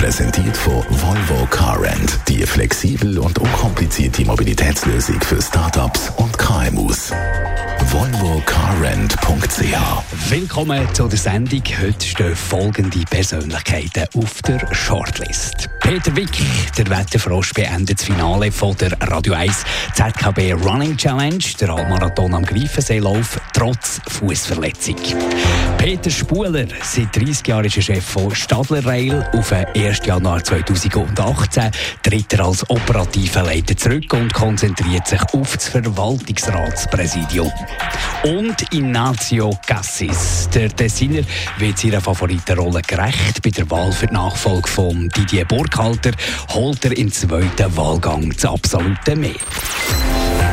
[0.00, 2.20] Präsentiert von Volvo Car Rent.
[2.26, 7.12] Die flexibel und unkomplizierte Mobilitätslösung für Startups und KMUs
[7.90, 10.30] volvocarrent.ch.
[10.30, 11.62] Willkommen zu der Sendung.
[11.82, 15.68] Heute stehen folgende Persönlichkeiten auf der Shortlist.
[15.80, 16.30] Peter Wick,
[16.78, 22.44] der Wetterfrosch, beendet das Finale von der Radio 1 ZKB Running Challenge, der Halbmarathon am
[22.44, 24.96] Greifenseelauf, trotz Fußverletzung.
[25.78, 29.28] Peter Spuler, seit 30 Jahren ist er Chef von Stadler Rail.
[29.32, 30.06] Auf den 1.
[30.06, 37.50] Januar 2018 tritt er als operativer Leiter zurück und konzentriert sich auf das Verwaltungsratspräsidium.
[38.22, 41.22] Und Ignazio Cassis, der Designer,
[41.58, 43.42] wird seiner Favoritenrolle gerecht.
[43.42, 46.12] Bei der Wahl für die Nachfolge von Didier Burkhalter
[46.50, 49.34] holt er im zweiten Wahlgang das absolute Mehr.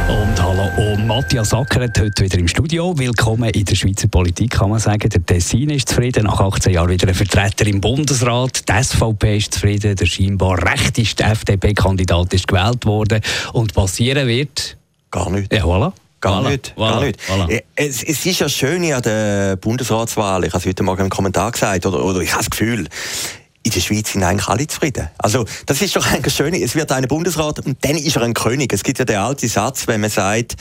[0.08, 2.98] Und hallo, und Matthias Ackeret heute wieder im Studio.
[2.98, 5.10] Willkommen in der Schweizer Politik, kann man sagen.
[5.10, 8.70] Der Tessin ist zufrieden, nach 18 Jahren wieder ein Vertreter im Bundesrat.
[8.70, 13.22] Die SVP ist zufrieden, der scheinbar rechteste FDP-Kandidat ist gewählt worden.
[13.52, 14.78] Und passieren wird...
[15.12, 15.54] Gar nichts.
[15.54, 15.92] Ja, voilà.
[16.22, 16.74] Gar voilà, nicht.
[16.78, 17.20] Voilà, gar nicht.
[17.28, 17.62] Voilà.
[17.76, 21.52] Es, es, ist ja schön an der Bundesratswahl, ich habe es heute Morgen im Kommentar
[21.52, 22.88] gesagt, oder, oder ich habe das Gefühl,
[23.68, 25.10] in der Schweiz sind eigentlich alle zufrieden.
[25.18, 26.54] Also, das ist doch eigentlich schön.
[26.54, 28.72] Es wird ein Bundesrat und dann ist er ein König.
[28.74, 30.56] Es gibt ja den alten Satz, wenn man sagt,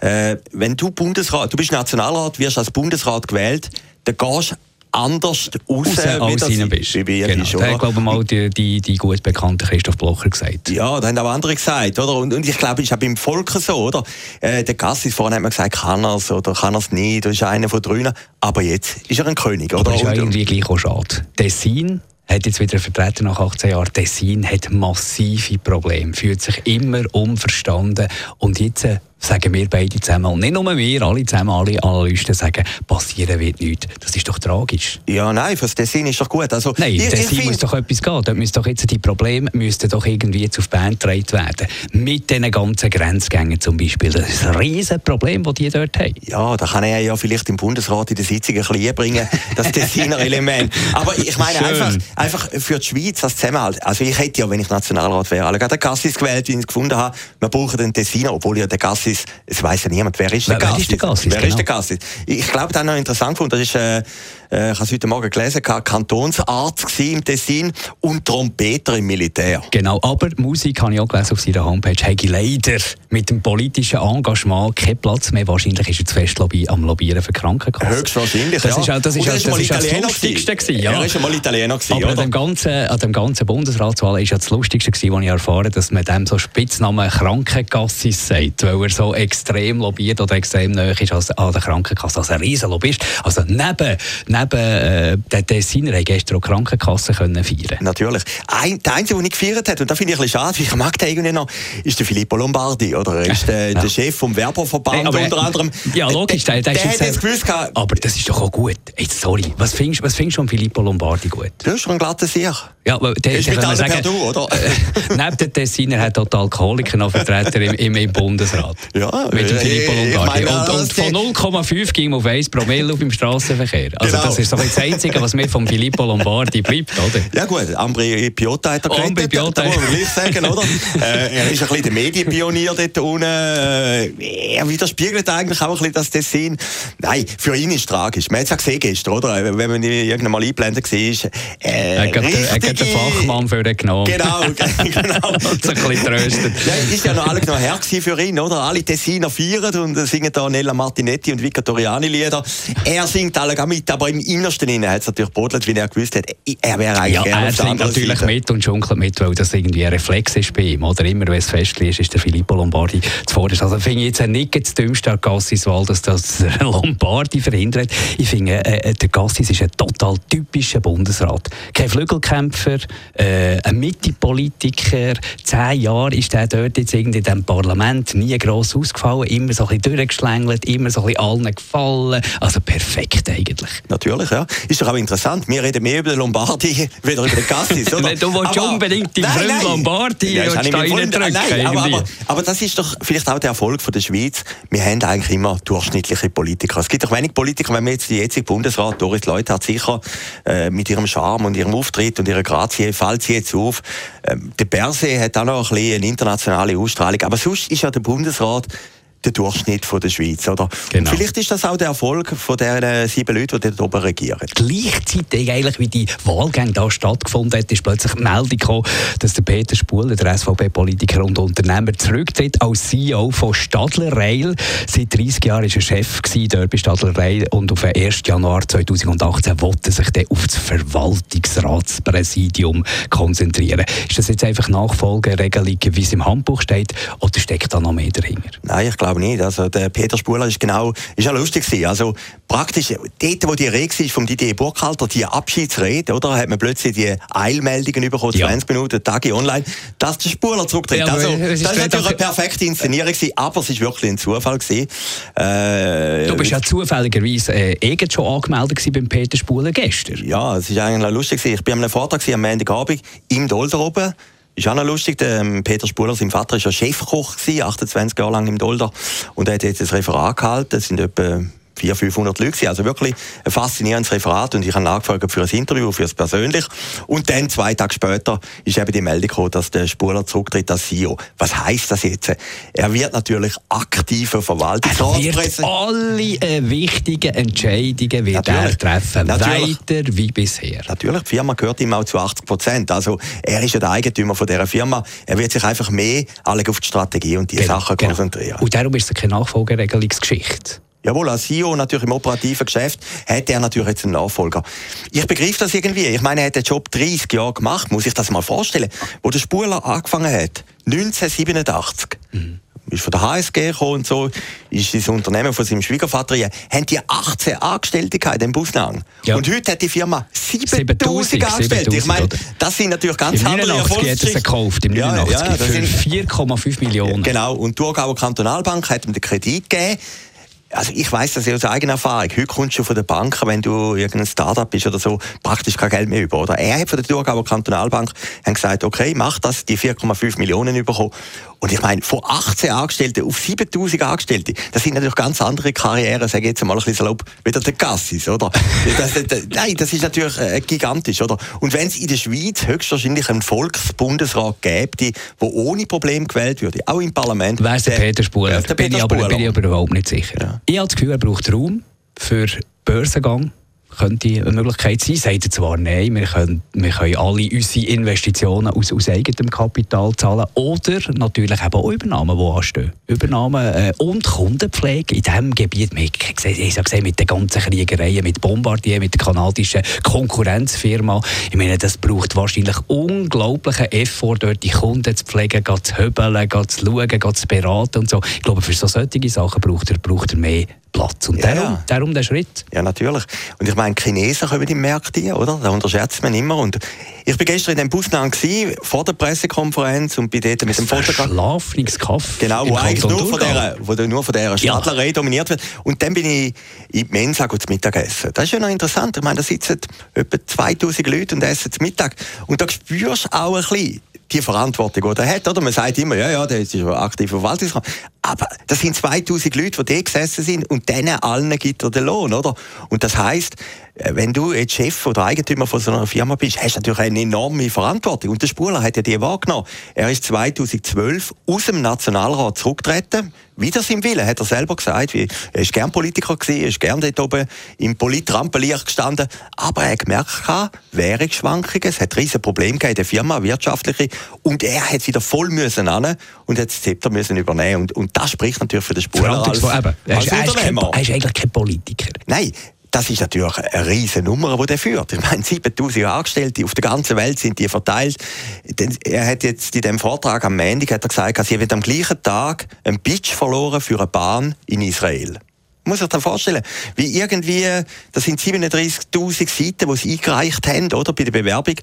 [0.00, 3.70] äh, wenn du Bundesrat, du bist Nationalrat, wirst als Bundesrat gewählt,
[4.04, 4.56] dann gehst
[4.92, 6.94] anders raus, raus als du bist.
[6.94, 7.42] Wie genau.
[7.42, 7.70] bist, oder?
[7.70, 10.70] Das glaube mal die, die, die gut bekannte Christoph Blocher gesagt.
[10.70, 12.14] Ja, da haben auch andere gesagt, oder?
[12.14, 14.02] Und, und ich glaube, es ist auch beim Volk so, oder?
[14.40, 17.24] Äh, der Gassis vorhin hat man gesagt, kann er es oder kann er es nicht,
[17.24, 18.12] das ist einer von drinnen.
[18.40, 19.80] Aber jetzt ist er ein König, oder?
[19.80, 21.26] Aber ist ja irgendwie gleich auch schade.
[21.36, 23.92] Tessin hat jetzt wieder vertreten nach 18 Jahren.
[23.92, 30.26] Tessin hat massive Probleme, fühlt sich immer unverstanden und jetzt äh, sagen wir beide zusammen,
[30.26, 33.86] und nicht nur wir, alle zusammen, alle Analysten sagen, passieren wird nichts.
[34.00, 34.98] Das ist doch tragisch.
[35.08, 36.52] Ja, nein, für das Tessin ist doch gut.
[36.52, 38.22] Also, nein, ich, Tessin ich muss doch etwas gehen.
[38.22, 41.66] Dort müssen doch jetzt die Probleme müssten doch irgendwie jetzt auf die Band getragen werden.
[41.92, 44.10] Mit diesen ganzen Grenzgängen zum Beispiel.
[44.10, 46.14] Das ist ein riesen Problem, das die dort haben.
[46.22, 49.70] Ja, da kann er ja vielleicht im Bundesrat in der Sitzung ein bisschen bringen, das
[49.72, 50.72] Tessiner Element.
[50.94, 53.84] Aber ich meine einfach, einfach für die Schweiz als Zusammenhalt.
[53.84, 56.58] Also ich hätte ja, wenn ich Nationalrat wäre, alle gerade den Gassis gewählt, wie ich
[56.58, 57.16] es gefunden habe.
[57.38, 59.09] Wir brauchen den Tessiner, obwohl ja der Gassis
[59.46, 60.76] es weiß ja niemand, wer ist der Gassis.
[60.76, 61.32] Wer ist der Gassis?
[61.32, 61.64] Wer genau.
[61.64, 61.98] Gassis?
[62.26, 64.02] Ich glaube, das ist noch interessant gefunden, das ist, äh,
[64.50, 69.62] äh, ich habe es heute Morgen gelesen, Kantonsarzt im Tessin und Trompeter im Militär.
[69.70, 72.78] Genau, aber Musik habe ich auch gelesen auf seiner Homepage, habe leider
[73.10, 75.46] mit dem politischen Engagement keinen Platz mehr.
[75.46, 77.96] Wahrscheinlich ist er zu fest Lobby, am Lobbyieren für Krankenkassen.
[77.96, 78.82] Höchstwahrscheinlich, das ja.
[78.82, 80.92] Ist auch, das ist, das ist das Lustigste gewesen, ja.
[80.92, 82.12] Er ist mal Italiener gewesen, Aber oder?
[82.12, 85.70] an dem ganzen, an dem ganzen Bundesratswahl ist ja das Lustigste gewesen, als ich erfahren
[85.70, 90.92] dass man dem so Spitznamen Krankenkassis sagt, weil er so extrem lobbyiert oder extrem nahe
[90.92, 92.18] ist an der Krankenkasse.
[92.18, 93.04] Also ein riesen Lobbyist.
[93.22, 93.96] Also neben,
[94.26, 98.22] neben neben äh, den Tessiner haben gestern auch Krankenkassen können feiern Natürlich.
[98.46, 100.74] Ein, der Einzige, der nicht gefeiert hat, und da finde ich ein bisschen schade, ich
[100.74, 101.46] mag den irgendwie noch,
[101.84, 103.24] ist der Filippo Lombardi, oder?
[103.24, 103.80] Er ist der, ja.
[103.80, 105.70] der Chef vom Werberverband aber, unter anderem.
[105.94, 106.44] Ja, logisch.
[106.44, 108.76] Der, der, der, hat jetzt gewusst, aber das ist doch auch gut.
[108.98, 111.52] Jetzt, sorry, was findest, was findest du von Filippo Lombardi gut?
[111.58, 112.40] Das ist schon ein glatter Sieg.
[112.86, 114.46] Ja, aber der, ist mit sagen, Perdu, oder?
[114.50, 114.70] Äh,
[115.16, 118.76] neben den Tessiner hat auch Alkoholiker noch Vertreter im, im, im, Bundesrat.
[118.94, 120.44] Ja, mit dem äh, Filippo Lombardi.
[120.44, 123.90] Meine, und, und von 0,5 ging auf 1 Promille auf dem Straßenverkehr.
[123.96, 124.29] Also genau.
[124.30, 127.20] Das ist doch das Einzige, was mir von Filippo Lombardi bleibt, oder?
[127.34, 129.64] Ja gut, Ambri Piotta hat er geredet, Ambri Piotta.
[129.64, 130.62] muss man gleich sagen, oder?
[131.00, 133.22] äh, er ist ein bisschen der Medienpionier dort unten.
[133.22, 136.56] Äh, er widerspiegelt eigentlich auch ein bisschen das Dessin.
[136.98, 138.30] Nein, für ihn ist es tragisch.
[138.30, 139.56] Man hat es ja gesehen gestern, oder?
[139.56, 140.98] Wenn man irgendwann mal eingeblendet war.
[140.98, 144.04] Äh, er hat den Fachmann für ihn genommen.
[144.04, 144.40] Genau,
[144.84, 145.28] genau.
[145.28, 146.52] und sich ein bisschen tröstet.
[146.66, 148.62] Ja, ist ja noch alles noch her für ihn, oder?
[148.62, 152.42] Alle Tessiner feiern und singen da Nella Martinetti und Vica Toriani Lieder.
[152.84, 156.26] Er singt alle mit, aber im Innersten hat es natürlich bodelt, wie er gewusst hat,
[156.62, 158.26] er wäre eigentlich ja, er singt natürlich Seite.
[158.26, 160.84] mit und schunkelt mit, weil das irgendwie ein Reflex ist bei ihm.
[160.84, 163.62] Oder immer, wenn es fest ist, ist der Filippo Lombardi zuvorderst.
[163.62, 167.90] Also finde ich jetzt nicht das dümmste an Gassis Wahl, dass das Lombardi verhindert.
[168.18, 171.48] Ich finde, äh, äh, der Gassis ist ein total typischer Bundesrat.
[171.72, 172.78] Kein Flügelkämpfer,
[173.14, 175.14] äh, ein Mitte-Politiker.
[175.42, 179.66] Zehn Jahre ist er dort jetzt irgendwie in diesem Parlament nie gross ausgefallen, immer so
[179.66, 182.22] ein bisschen durchgeschlängelt, immer so ein bisschen allen gefallen.
[182.40, 183.70] Also perfekt eigentlich.
[183.88, 184.46] Natürlich natürlich, ja.
[184.68, 185.46] Ist doch auch interessant.
[185.48, 188.14] Wir reden mehr über den Lombardi, wieder über den Cassis, oder?
[188.14, 191.32] du willst aber, unbedingt die Freund Lombardi ja, und Steine drücken.
[191.32, 194.44] Nein, aber, aber, aber, das ist doch vielleicht auch der Erfolg von der Schweiz.
[194.70, 196.80] Wir haben eigentlich immer durchschnittliche Politiker.
[196.80, 200.00] Es gibt doch wenig Politiker, wenn wir jetzt die jetzige Bundesrat, Doris Leute hat sicher
[200.44, 203.82] äh, mit ihrem Charme und ihrem Auftritt und ihrer Grazie fällt sie jetzt auf.
[204.24, 207.20] Ähm, der Berse hat auch noch ein bisschen eine internationale Ausstrahlung.
[207.22, 208.66] Aber sonst ist ja der Bundesrat
[209.24, 210.48] der Durchschnitt von der Schweiz.
[210.48, 210.68] Oder?
[210.90, 211.10] Genau.
[211.10, 214.46] vielleicht ist das auch der Erfolg von den sieben Leuten, die dort oben regieren.
[214.54, 218.84] Gleichzeitig, eigentlich, wie die Wahlgänge da stattgefunden hat, ist plötzlich die Meldung gekommen,
[219.18, 224.54] dass der Peter Spuhler, der SVP-Politiker und Unternehmer, zurücktritt als CEO von Stadler Rail.
[224.88, 228.22] Seit 30 Jahren war er Chef dort bei Stadler Rail und auf den 1.
[228.26, 233.84] Januar 2018 wollte er sich dann auf das Verwaltungsratspräsidium konzentrieren.
[234.08, 238.10] Ist das jetzt einfach Nachfolgeregelung, wie es im Handbuch steht, oder steckt da noch mehr
[238.10, 238.50] dahinter?
[238.62, 239.42] Nein, ich glaube glaube nicht.
[239.42, 241.86] Also der Peter Spuler ist genau, ist ja lustig gewesen.
[241.86, 242.14] Also
[242.48, 246.94] praktisch dort, wo die Rede war vom Didier Burkhalter, die Abschiedsrede, oder, hat man plötzlich
[246.94, 248.48] die Eilmeldungen bekommen, ja.
[248.48, 249.64] 20 Minuten, Tage online,
[249.98, 251.00] dass der Spuler zurücktritt.
[251.00, 254.58] Ja, also, das ist natürlich eine perfekte Inszenierung gewesen, aber es ist wirklich ein Zufall
[254.58, 254.86] gewesen.
[255.34, 260.24] Äh, du bist ja zufälligerweise äh, irgend schon angemeldet beim Peter Spuler gestern.
[260.26, 261.54] Ja, es ist eigentlich lustig gewesen.
[261.54, 264.14] Ich bin an einem Vortrag am Montagabend im Dolder oben
[264.60, 268.32] ist auch noch lustig, der ähm, Peter Spuler, sein Vater, war ja Chefkoch, 28 Jahre
[268.32, 268.90] lang im Dolder.
[269.34, 270.76] Und er hat jetzt ein Referat gehalten.
[270.76, 271.40] Es sind etwa
[271.80, 272.68] 400, 500 Leute.
[272.68, 276.64] Also wirklich ein faszinierendes Referat und ich habe nachgefragt für ein Interview, für es persönlich.
[277.06, 280.88] Und dann, zwei Tage später, ist eben die Meldung gekommen, dass der Spuler zurücktritt als
[280.88, 281.16] CEO.
[281.38, 282.32] Was heisst das jetzt?
[282.72, 285.68] Er wird natürlich aktiver Verwaltungsratspräsident.
[285.68, 289.78] alle äh, wichtigen Entscheidungen wird er treffen, natürlich.
[289.88, 290.82] weiter wie bisher.
[290.88, 292.90] Natürlich, die Firma gehört ihm auch zu 80 Prozent.
[292.90, 295.02] Also er ist ja der Eigentümer von dieser Firma.
[295.26, 298.10] Er wird sich einfach mehr auf die Strategie und die genau, Sachen genau.
[298.10, 298.58] konzentrieren.
[298.60, 300.80] Und darum ist es keine Nachfolgeregelungsgeschichte.
[301.02, 304.62] Jawohl, als CEO natürlich im operativen Geschäft hat er natürlich jetzt einen Nachfolger.
[305.12, 306.06] Ich begreife das irgendwie.
[306.06, 308.88] Ich meine, er hat den Job 30 Jahre gemacht, muss ich das mal vorstellen.
[309.22, 312.18] Wo der Spuler angefangen hat, 1987.
[312.32, 312.60] Mhm
[312.90, 314.30] ist von der HSG gekommen und so,
[314.70, 319.02] ist das Unternehmen von seinem Schwiegervater hier, haben die 18 Angestellte gehabt in Busnang.
[319.24, 319.36] Ja.
[319.36, 321.96] Und heute hat die Firma 7000 Angestellte.
[321.96, 324.28] Ich meine, das sind natürlich ganz Im andere Erfolgsgeschichten.
[324.28, 327.22] hat es gekauft, im 89 ja, ja, für 4,5 Millionen.
[327.22, 329.98] Genau, und die Thurgauer Kantonalbank hat ihm den Kredit gegeben,
[330.72, 332.28] also ich weiß das ja aus eigener Erfahrung.
[332.30, 335.90] Heute kommst du von der Bank, wenn du irgendein Startup bist oder so, praktisch kein
[335.90, 336.38] Geld mehr über.
[336.38, 338.12] Oder er hat von der Thurgauer Kantonalbank
[338.44, 341.10] gesagt, okay, mach das, die 4,5 Millionen bekommen.
[341.58, 346.26] Und ich meine, von 18 Angestellten auf 7000 Angestellte, das sind natürlich ganz andere Karrieren,
[346.26, 348.50] sage ich jetzt mal ein bisschen salopp, wie der Gassis, oder?
[348.96, 351.36] das, das, nein, das ist natürlich äh, gigantisch, oder?
[351.60, 356.80] Und wenn es in der Schweiz höchstwahrscheinlich einen Volksbundesrat gäbe, der ohne Problem gewählt würde,
[356.86, 357.62] auch im Parlament.
[357.62, 358.62] Wäre der Peter Spuler?
[358.62, 360.40] Der bin, ich aber, bin ich aber überhaupt nicht sicher.
[360.40, 360.59] Ja.
[360.66, 361.82] Ich habe das Gefühl, er braucht Raum
[362.16, 362.46] für
[362.84, 363.52] Börsengang
[363.96, 365.16] könnte eine Möglichkeit sein.
[365.16, 370.46] Sagt zwar nein, wir können, wir können alle unsere Investitionen aus, aus eigenem Kapital zahlen
[370.54, 372.92] oder natürlich eben auch Übernahmen, die anstehen.
[373.06, 375.90] Übernahmen äh, und Kundenpflege in diesem Gebiet.
[375.94, 381.20] Ich habe gesehen, mit den ganzen Kriegereien, mit Bombardier, mit der kanadischen Konkurrenzfirma.
[381.50, 386.84] Ich meine, das braucht wahrscheinlich unglaublichen Effort, dort die Kunden zu pflegen, zu höbeln, zu
[386.84, 388.20] schauen, zu beraten und so.
[388.36, 391.28] Ich glaube, für so solche Sachen braucht er, braucht er mehr Platz.
[391.28, 392.64] Und ja, darum, darum der Schritt.
[392.72, 393.24] Ja, natürlich.
[393.58, 395.58] Und ich meine, Chinesen kommen in Märkte, oder?
[395.62, 396.56] Das unterschätzt man immer.
[396.56, 396.78] Und
[397.24, 398.34] ich war gestern in dem Busnang
[398.82, 401.28] vor der Pressekonferenz und bin dort mit dem Fotograf.
[401.28, 402.38] Schlafungskaff.
[402.38, 405.12] Genau, wo eigentlich nur von, der, wo nur von dieser Stadlerei ja.
[405.12, 405.62] dominiert wird.
[405.84, 406.54] Und dann bin ich
[406.90, 408.30] in die Mensa zu Mittag essen.
[408.34, 409.16] Das ist ja noch interessant.
[409.16, 409.80] Ich meine, da sitzen
[410.14, 412.16] etwa 2000 Leute und essen zu Mittag.
[412.46, 415.48] Und da spürst du auch ein bisschen, die Verantwortung, die er hat.
[415.48, 415.60] Oder?
[415.60, 417.84] Man sagt immer, ja, ja, der ist ein aktiver Verwaltungsrat.
[418.22, 422.04] Aber das sind 2000 Leute, die da gesessen sind und denen allen gibt er den
[422.04, 422.54] Lohn, oder?
[422.90, 423.56] Und das heisst,
[423.94, 427.00] äh, wenn du jetzt Chef oder Eigentümer von so einer Firma bist, hast du natürlich
[427.00, 428.30] eine enorme Verantwortung.
[428.30, 429.66] Und der Spuler hat ja die wahrgenommen.
[429.94, 433.32] Er ist 2012 aus dem Nationalrat zurückgetreten.
[433.56, 435.14] Wieder seinem Willen, hat er selber gesagt.
[435.14, 437.46] Er ist gern Politiker gewesen, er ist gern dort oben
[437.76, 439.28] im Politrampenlicht gestanden.
[439.56, 440.30] Aber er hat gemerkt,
[440.92, 444.08] Währungsschwankungen, es hat riesen Probleme in der Firma, wirtschaftliche.
[444.42, 447.82] Und er hat wieder voll müssen an und hat das Zepter müssen übernehmen.
[447.82, 451.32] Und, und das spricht natürlich für den Spuler als, als er, ist, er, ist eigentlich
[451.32, 452.10] kein Politiker.
[452.26, 452.52] Nein,
[452.90, 455.12] das ist natürlich eine riesige Nummer, die er führt.
[455.12, 458.16] Ich meine, 7000 Angestellte auf der ganzen Welt sind die verteilt.
[459.04, 461.80] Er hat jetzt in dem Vortrag am Montag hat er gesagt, dass er wird am
[461.80, 465.38] gleichen Tag einen Pitch verloren für eine Bahn in Israel.
[465.84, 466.62] Muss sich das vorstellen,
[466.96, 467.64] wie irgendwie,
[468.12, 471.76] das sind 37.000 Seiten, die sie eingereicht haben, oder, bei der Bewerbung.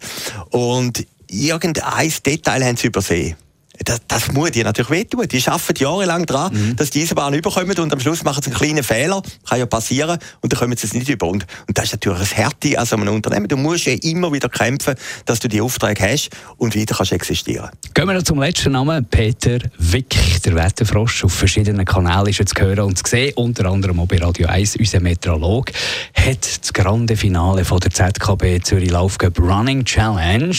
[0.51, 3.35] Und irgendein Detail haben sie übersehen.
[3.83, 5.27] Das, das muss dir natürlich wehtun.
[5.27, 6.75] Die arbeiten jahrelang daran, mhm.
[6.75, 10.17] dass die Eisenbahn überkommen und am Schluss machen sie einen kleinen Fehler, kann ja passieren,
[10.41, 11.27] und dann kommen sie es nicht über.
[11.27, 13.47] Und, und das ist natürlich ein Härte also einem Unternehmen.
[13.47, 17.69] Du musst ja immer wieder kämpfen, dass du die Aufträge hast und weiter kannst existieren.
[17.93, 21.23] Gehen wir noch zum letzten Namen, Peter Wick, der Wetterfrosch.
[21.23, 24.47] Auf verschiedenen Kanälen ist er zu hören und zu sehen, unter anderem auch bei Radio
[24.47, 25.71] 1, unser Meteorolog,
[26.13, 30.55] hat das grande Finale von der ZKB Zürich Laufcup Running Challenge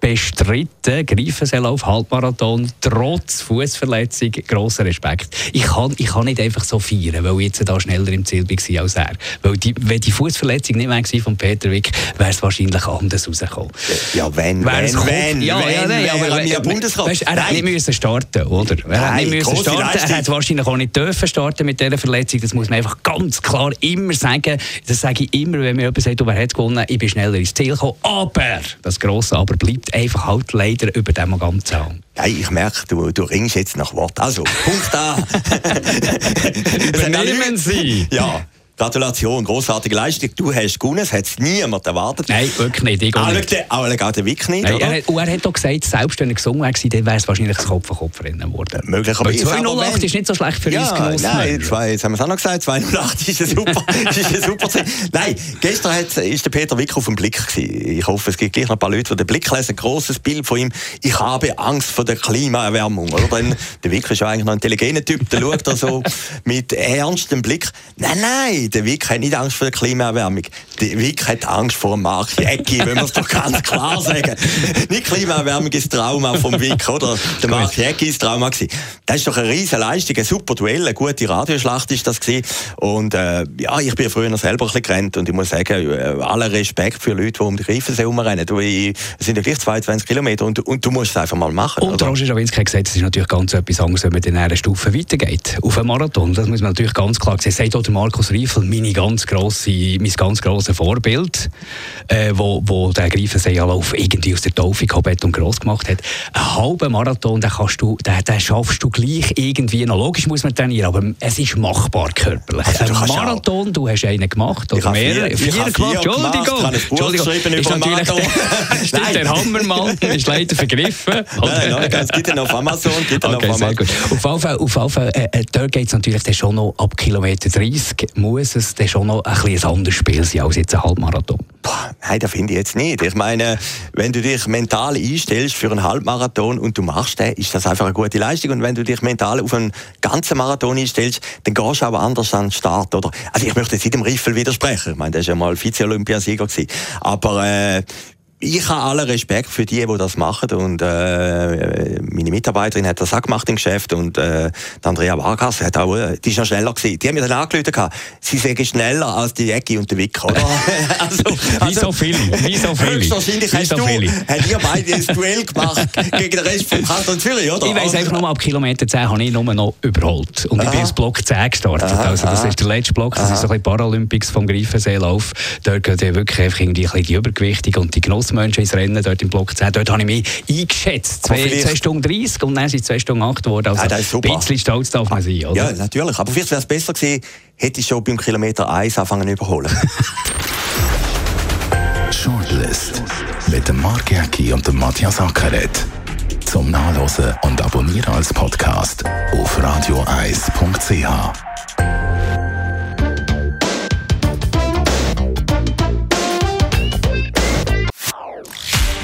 [0.00, 1.04] bestritten.
[1.06, 4.30] Greifensellauf, Halbmarathon, trotz Fußverletzung.
[4.46, 5.36] Grosser Respekt.
[5.52, 8.48] Ich kann, ich kann nicht einfach so feiern, weil ich jetzt da schneller im Ziel
[8.48, 9.12] war als er.
[9.42, 13.28] Weil die, wenn die Fußverletzung nicht mehr war von Peter Wick, wäre es wahrscheinlich anders
[13.28, 13.72] rausgekommen.
[14.14, 17.06] Ja, wenn, wenn, kommt, wenn, ja, wenn, ja, nein, aber wenn, wenn, Bundesrat.
[17.06, 18.76] Weißt, er hätte nicht müssen starten, oder?
[18.78, 19.98] Er nein, hätte nicht müssen starten.
[19.98, 22.40] Er hätte wahrscheinlich auch nicht dürfen starten mit dieser Verletzung.
[22.40, 24.58] Das muss man einfach ganz klar immer sagen.
[24.86, 27.52] Das sage ich immer, wenn mir jemand sagt, wer hat gewonnen, ich bin schneller ins
[27.52, 27.94] Ziel gekommen.
[28.02, 32.02] Aber, das grosse Aber bleibt einfach halt leider über dem ganzen an.
[32.16, 34.18] Ja, ich merke, du, du ringst jetzt nach Wort.
[34.20, 35.16] Also, Punkt A.
[36.88, 38.06] Übernehmen Sie!
[38.10, 38.46] Ja.
[38.78, 40.30] Gratulation, großartige Leistung.
[40.36, 42.28] Du hast gewonnen, es hat niemand erwartet.
[42.28, 43.02] Nein, wirklich nicht.
[43.02, 44.02] Ich auch nicht.
[44.02, 46.34] Auch der Wick nicht, Nein, er, hat, und er hat auch gesagt, selbst wenn er
[46.34, 48.80] gesungen wäre, dann wäre es wahrscheinlich das Kopf an Kopf rennen worden.
[48.84, 49.44] Möglicherweise.
[49.44, 51.22] 208 ist nicht so schlecht für ja, uns Genossen.
[51.22, 54.42] Nein, zwei, jetzt haben wir es auch noch gesagt, 208 ist ein super, ist ein
[54.42, 54.68] super
[55.12, 57.98] Nein, gestern hat, ist der Peter Wick auf dem Blick gewesen.
[57.98, 59.70] Ich hoffe, es gibt gleich noch ein paar Leute, die den Blick lesen.
[59.70, 60.72] Ein grosses Bild von ihm.
[61.02, 63.12] Ich habe Angst vor der Klimaerwärmung.
[63.12, 63.26] Oder?
[63.26, 65.28] Denn der Wick ist ja eigentlich noch ein intelligenter Typ.
[65.30, 66.02] Der schaut da so
[66.44, 67.70] mit ernstem Blick.
[67.96, 70.42] Nein, nein, der Wick hat nicht Angst vor der Klimaerwärmung.
[70.80, 74.34] Die Wick hat Angst vor dem Mark Jäcki, wenn wir es doch ganz klar sagen.
[74.88, 77.16] Nicht Klimaerwärmung ist Trauma vom Wick, oder?
[77.42, 78.68] Der Mark Jäcki ist Trauma gewesen.
[79.06, 82.44] Das ist doch eine riesige Leistung, ein super Duell, eine gute Radioschlacht ist das gewesen.
[82.76, 85.90] Und äh, ja, ich bin früher noch selber ein bisschen gerannt und ich muss sagen,
[85.90, 88.46] äh, aller Respekt für Leute, die um die Greifensee herumrennen.
[88.48, 91.82] Es sind ja gleich 22 Kilometer und, und du musst es einfach mal machen.
[91.82, 94.56] Und Roger Schawinski hat gesagt, es ist natürlich ganz etwas anderes, wenn man in einer
[94.56, 95.58] Stufe weitergeht.
[95.62, 97.52] Auf einem Marathon, das muss man natürlich ganz klar sehen.
[97.52, 101.50] Sagt auch der Markus Riefel, meine ganz grosse, mein ganz grosses Vorbild,
[102.08, 105.98] äh, wo, wo der Greifenseeanlauf irgendwie aus der Taufe gehoben und gross gemacht hat.
[106.32, 109.96] Einen halben Marathon, den, kannst du, den, den schaffst du gleich irgendwie noch.
[109.96, 112.66] Logisch muss man trainieren, aber es ist machbar körperlich.
[112.66, 115.36] Also, Ein Marathon, du hast einen gemacht oder mehrere.
[115.36, 116.64] Vier, vier, gemacht, Entschuldigung.
[116.90, 117.58] Entschuldigung.
[117.58, 121.14] Ist natürlich der, stimmt, der Hammermann ist leider vergriffen.
[121.40, 122.92] Nein, nein, es gibt ihn auf Amazon.
[123.08, 123.86] Gibt okay, auf Amazon.
[124.04, 126.96] Auf jeden Fall, auf jeden Fall äh, äh dort geht es natürlich schon noch ab
[126.96, 130.82] Kilometer 30, muss es dann schon noch ein bisschen anderes Spiel sein als jetzt ein
[130.82, 131.38] Halbmarathon.
[132.08, 133.02] Nein, das finde ich jetzt nicht.
[133.02, 133.58] Ich meine,
[133.92, 137.84] wenn du dich mental einstellst für einen Halbmarathon und du machst den, ist das einfach
[137.84, 138.52] eine gute Leistung.
[138.52, 142.32] Und wenn du dich mental auf einen ganzen Marathon einstellst, dann gehst du aber anders
[142.32, 143.10] an den Start, oder?
[143.32, 144.92] Also ich möchte jetzt nicht dem Riffel widersprechen.
[144.92, 146.46] Ich meine, der ist ja mal Vize-Olympiasieger.
[147.00, 147.82] Aber äh,
[148.40, 153.12] ich habe alle Respekt für die, die das machen und äh, meine Mitarbeiterin hat das
[153.12, 154.50] auch gemacht im Geschäft und äh,
[154.82, 156.98] Andrea Vargas hat auch, äh, die ist noch schneller gewesen.
[157.00, 157.90] Die haben mir dann angerufen,
[158.20, 160.36] sie sägen schneller als die Ecki und der Wick, oder?
[161.00, 161.22] also,
[161.60, 162.92] also, wie so viele, wie so viele.
[162.92, 167.18] Höchstwahrscheinlich hast so du, habt ihr beide ein Duell gemacht gegen den Rest vom Kanton
[167.18, 167.66] Zürich, oder?
[167.66, 170.66] Ich weiss einfach nur, ab Kilometer 10 habe ich nur noch überholt und aha.
[170.66, 171.90] ich bin ins Block 10 gestartet.
[171.90, 172.48] Aha, also das aha.
[172.48, 175.32] ist der letzte Block, das ist so ein bisschen Paralympics vom Greifenseelauf.
[175.64, 179.02] Dort geht wirklich einfach irgendwie ein bisschen die Übergewichtung und die Genuss Menschen ins Rennen,
[179.02, 179.72] dort im Block 10.
[179.72, 181.26] Dort habe ich mich eingeschätzt.
[181.26, 183.68] 2 Stunden 30 und dann sind es 2 Stunden 8 geworden.
[183.68, 184.30] Also ja, das ist super.
[184.30, 185.70] ein bisschen stolz darf man sein, oder?
[185.70, 186.18] Ja, natürlich.
[186.18, 187.22] Aber vielleicht wäre es besser gewesen,
[187.56, 189.70] hätte ich schon beim Kilometer 1 anfangen zu überholen.
[192.10, 193.02] Shortlist
[193.48, 195.86] mit dem Mark Jäcki und dem Matthias Ackeret.
[196.44, 201.47] Zum Nachlesen und Abonnieren als Podcast auf radioeis.ch.